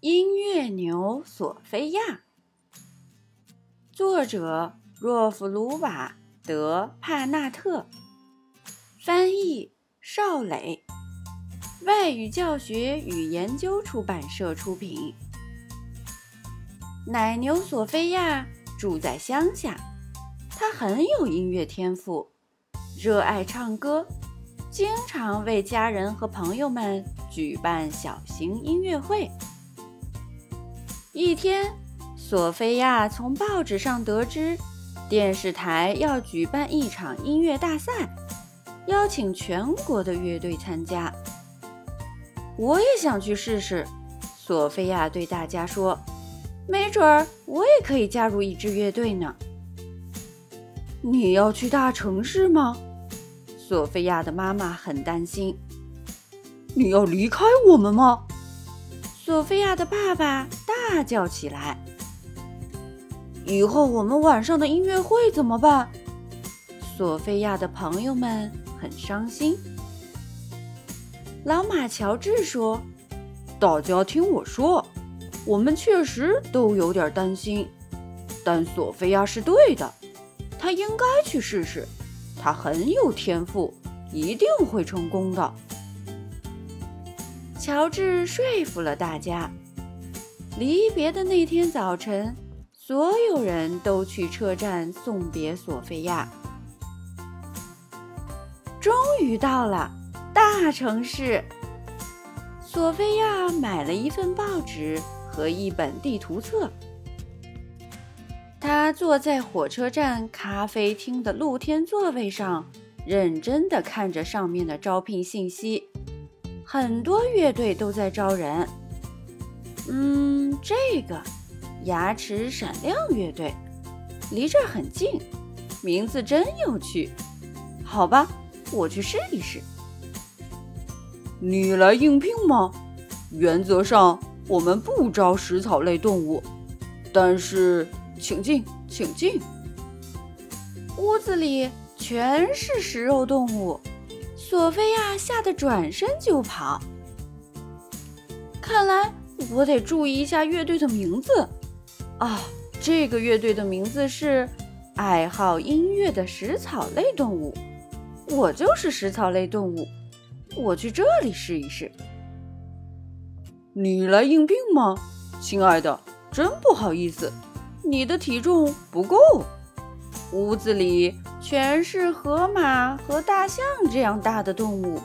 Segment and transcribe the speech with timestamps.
[0.00, 2.20] 音乐牛索菲亚，
[3.90, 7.88] 作者若弗鲁瓦德帕纳特，
[9.04, 10.84] 翻译邵磊，
[11.84, 15.12] 外语教学与研究出版社出品。
[17.08, 18.46] 奶牛索菲亚
[18.78, 19.76] 住在乡下，
[20.48, 22.30] 她很有音乐天赋，
[22.96, 24.06] 热爱唱歌，
[24.70, 29.28] 经常为家人和朋友们举办小型音乐会。
[31.20, 31.66] 一天，
[32.16, 34.56] 索菲亚从报纸上得知，
[35.08, 37.90] 电视台要举办一场音乐大赛，
[38.86, 41.12] 邀请全国的乐队参加。
[42.56, 43.84] 我也想去试试，
[44.38, 45.98] 索菲亚对大家说
[46.68, 49.34] ：“没准儿我也可以加入一支乐队呢。”
[51.02, 52.76] 你要去大城市吗？
[53.58, 55.58] 索菲亚的妈妈很担心。
[56.76, 58.24] 你要离开我们吗？
[59.28, 61.76] 索菲亚的爸爸大叫起来
[63.44, 65.86] ：“以后我们晚上的音乐会怎么办？”
[66.96, 69.54] 索菲亚的朋友们很伤心。
[71.44, 72.80] 老马乔治说
[73.60, 74.82] ：“大家听我说，
[75.44, 77.68] 我们确实都有点担心，
[78.42, 79.92] 但索菲亚是对的，
[80.58, 81.86] 她应该去试试，
[82.42, 83.74] 她很有天赋，
[84.10, 85.54] 一定会成功的。”
[87.68, 89.50] 乔治说服了大家。
[90.58, 92.34] 离别的那天早晨，
[92.72, 96.26] 所有人都去车站送别索菲亚。
[98.80, 99.90] 终于到了
[100.32, 101.44] 大城市，
[102.64, 104.98] 索菲亚买了一份报纸
[105.30, 106.70] 和一本地图册。
[108.58, 112.64] 她坐在火车站咖啡厅的露天座位上，
[113.06, 115.87] 认真地看着上面的招聘信息。
[116.70, 118.68] 很多乐队都在招人。
[119.88, 121.18] 嗯，这个
[121.84, 123.54] 牙齿闪亮乐队
[124.30, 125.18] 离这儿很近，
[125.80, 127.08] 名字真有趣。
[127.82, 128.28] 好吧，
[128.70, 129.62] 我去试一试。
[131.40, 132.70] 你来应聘吗？
[133.30, 136.42] 原则上我们不招食草类动物，
[137.14, 137.88] 但是
[138.20, 139.40] 请进，请进。
[140.98, 143.80] 屋子里全是食肉动物。
[144.48, 146.80] 索菲亚吓得转身就跑。
[148.62, 149.12] 看来
[149.50, 151.46] 我得注意一下乐队的名字。
[152.18, 152.40] 啊，
[152.80, 154.48] 这个乐队的名字是
[154.96, 157.52] “爱好音乐的食草类动物”。
[158.30, 159.86] 我就是食草类动物。
[160.56, 161.92] 我去这里试一试。
[163.74, 164.96] 你来应聘吗，
[165.42, 166.00] 亲爱的？
[166.32, 167.30] 真不好意思，
[167.84, 169.18] 你的体重不够。
[170.32, 171.14] 屋子里。
[171.40, 175.00] 全是河马和大象这样大的动物，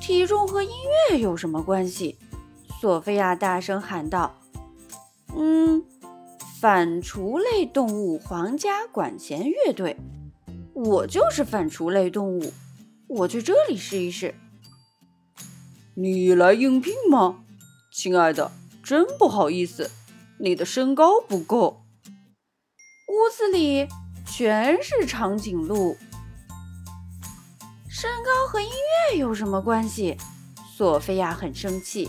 [0.00, 0.70] 体重和音
[1.10, 2.16] 乐有什么关系？
[2.80, 4.36] 索菲亚大声喊道
[5.36, 5.84] ：“嗯，
[6.60, 9.96] 反刍类动物皇家管弦乐队，
[10.72, 12.52] 我就是反刍类动物，
[13.08, 14.34] 我去这里试一试。”
[15.94, 17.40] 你来应聘吗，
[17.92, 18.52] 亲爱的？
[18.82, 19.90] 真不好意思，
[20.38, 21.79] 你的身高不够。
[23.20, 23.86] 屋子里。
[24.26, 25.96] 全是长颈鹿，
[27.88, 30.16] 身高和音乐有什么关系？
[30.76, 32.08] 索菲亚很生气。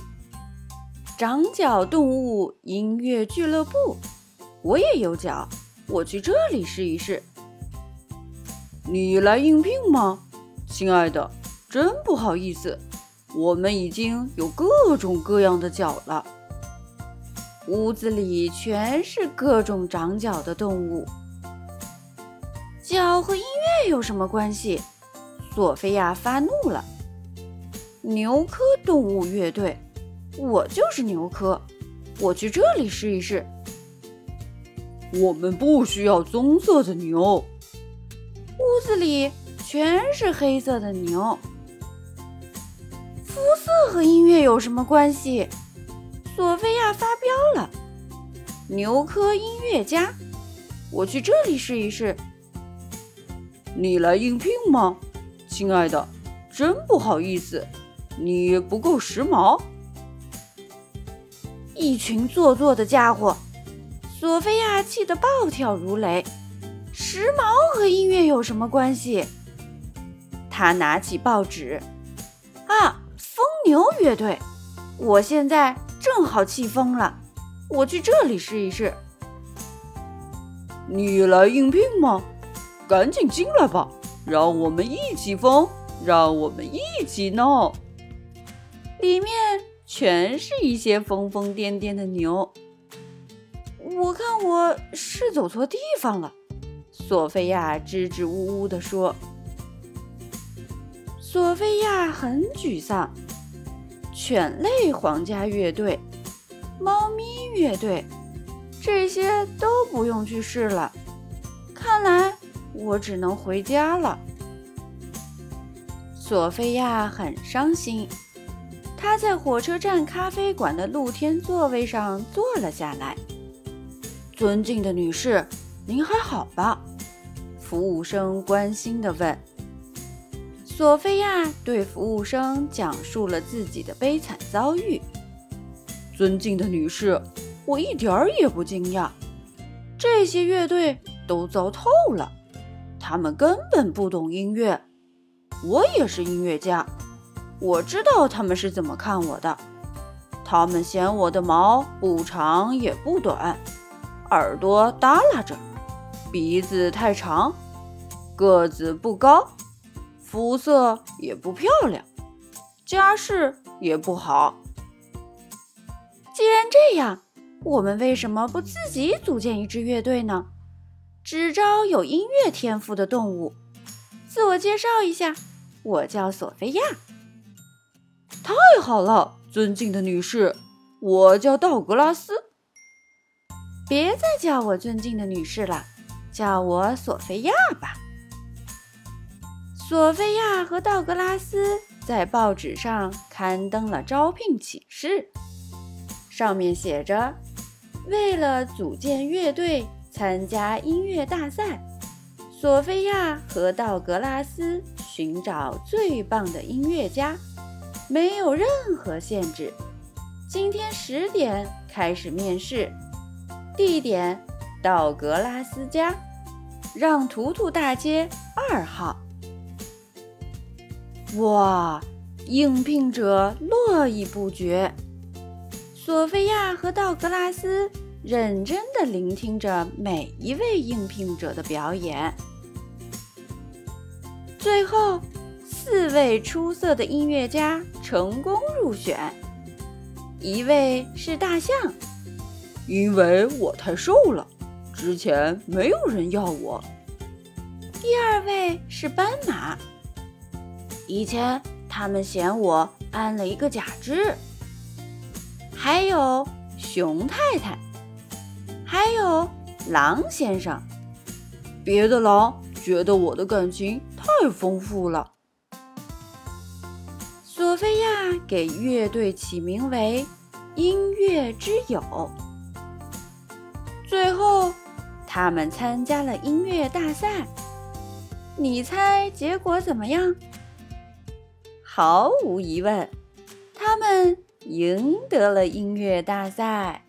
[1.18, 3.98] 长角动物音乐俱乐部，
[4.62, 5.50] 我也有脚，
[5.88, 7.22] 我去这里试一试。
[8.86, 10.20] 你来应聘吗，
[10.70, 11.30] 亲爱的？
[11.70, 12.78] 真不好意思，
[13.36, 16.24] 我们已经有各种各样的脚了。
[17.72, 21.06] 屋子里全是各种长角的动物。
[22.84, 24.82] 脚和音乐有什么关系？
[25.56, 26.84] 索菲亚发怒了。
[28.02, 29.78] 牛科动物乐队，
[30.38, 31.62] 我就是牛科，
[32.20, 33.46] 我去这里试一试。
[35.14, 37.42] 我们不需要棕色的牛。
[38.60, 39.32] 屋子里
[39.66, 41.40] 全是黑色的牛。
[43.24, 45.48] 肤色和音乐有什么关系？
[46.42, 47.70] 索菲亚发飙了。
[48.68, 50.12] 牛科音乐家，
[50.90, 52.18] 我去这里试一试。
[53.76, 54.98] 你来应聘吗，
[55.48, 56.08] 亲爱的？
[56.52, 57.64] 真不好意思，
[58.18, 59.62] 你不够时髦。
[61.76, 63.38] 一群做作的家伙！
[64.20, 66.26] 索菲亚气得暴跳如雷。
[66.92, 69.24] 时髦和音乐有什么关系？
[70.50, 71.80] 他拿起报纸，
[72.66, 74.40] 啊，疯牛乐队！
[74.98, 75.76] 我现在
[76.14, 77.18] 正好气疯了，
[77.70, 78.94] 我去这里试一试。
[80.90, 82.22] 你来应聘吗？
[82.86, 83.88] 赶紧进来吧，
[84.26, 85.66] 让我们一起疯，
[86.06, 87.72] 让我们一起闹。
[89.00, 89.32] 里面
[89.86, 92.52] 全是一些疯疯癫癫的牛。
[93.80, 96.34] 我看我是走错地方了，
[96.92, 99.16] 索菲亚支支吾吾地说。
[101.22, 103.10] 索菲亚很沮丧。
[104.24, 106.00] 犬类皇家乐队、
[106.80, 108.06] 猫咪乐队，
[108.80, 110.92] 这些都不用去试了。
[111.74, 112.32] 看来
[112.72, 114.16] 我只能回家了。
[116.16, 118.08] 索菲亚很伤心，
[118.96, 123.18] 她在火车站咖啡馆的露天座位上坐了下来。
[124.34, 125.44] 尊敬的女士，
[125.88, 126.80] 您还好吧？
[127.60, 129.36] 服务生关心地问。
[130.76, 135.00] 索菲亚对服务生讲述了自己的悲惨遭遇。
[136.18, 137.22] 尊敬的女士，
[137.66, 139.10] 我一点儿也不惊讶。
[139.98, 142.32] 这些乐队都糟透了，
[143.00, 144.82] 他们根本不懂音乐。
[145.64, 146.84] 我也是音乐家，
[147.60, 149.56] 我知道他们是怎么看我的。
[150.44, 153.56] 他们嫌我的毛不长也不短，
[154.32, 155.56] 耳朵耷拉着，
[156.32, 157.54] 鼻子太长，
[158.36, 159.48] 个子不高。
[160.32, 162.06] 肤色也不漂亮，
[162.86, 164.56] 家世也不好。
[166.34, 167.22] 既然这样，
[167.66, 170.46] 我们为什么不自己组建一支乐队呢？
[171.22, 173.54] 只招有音乐天赋的动物。
[174.30, 175.36] 自我介绍一下，
[175.84, 176.82] 我叫索菲亚。
[178.42, 180.56] 太好了，尊敬的女士，
[181.02, 182.32] 我叫道格拉斯。
[183.90, 185.84] 别再叫我尊敬的女士了，
[186.32, 187.52] 叫我索菲亚
[187.82, 187.98] 吧。
[189.92, 191.78] 索菲亚和道格拉斯
[192.08, 195.28] 在报纸上刊登了招聘启事，
[196.30, 197.36] 上面写着
[198.08, 201.78] ：“为了组建乐队、参加音乐大赛，
[202.58, 207.36] 索菲亚和道格拉斯寻找最棒的音乐家，
[208.08, 208.66] 没有任
[208.98, 209.74] 何限制。
[210.50, 212.90] 今天十点开始面试，
[213.76, 214.42] 地点：
[214.82, 216.16] 道格拉斯家，
[216.96, 219.14] 让图图大街二号。”
[221.38, 222.02] 哇！
[222.48, 224.94] 应聘者络绎不绝。
[225.94, 227.90] 索菲亚和道格拉斯
[228.24, 232.34] 认真地聆听着每一位应聘者的表演。
[234.60, 235.22] 最后，
[235.64, 239.34] 四位出色的音乐家成功入选。
[240.40, 241.76] 一位是大象，
[242.88, 244.46] 因为我太瘦了，
[244.94, 246.84] 之前没有人要我。
[248.02, 249.78] 第二位是斑马。
[251.12, 254.34] 以前他们嫌我安了一个假肢，
[255.76, 256.48] 还有
[256.78, 257.78] 熊太太，
[258.86, 259.46] 还有
[259.90, 260.82] 狼先生。
[261.84, 265.34] 别的狼觉得我的感情太丰富了。
[267.44, 268.08] 索菲亚
[268.48, 270.26] 给乐队起名为
[270.76, 272.02] “音乐之友”。
[274.08, 274.74] 最后，
[275.28, 277.46] 他们参加了音乐大赛。
[278.56, 280.34] 你猜结果怎么样？
[281.94, 283.10] 毫无疑问，
[283.74, 287.04] 他们赢得了音乐大赛。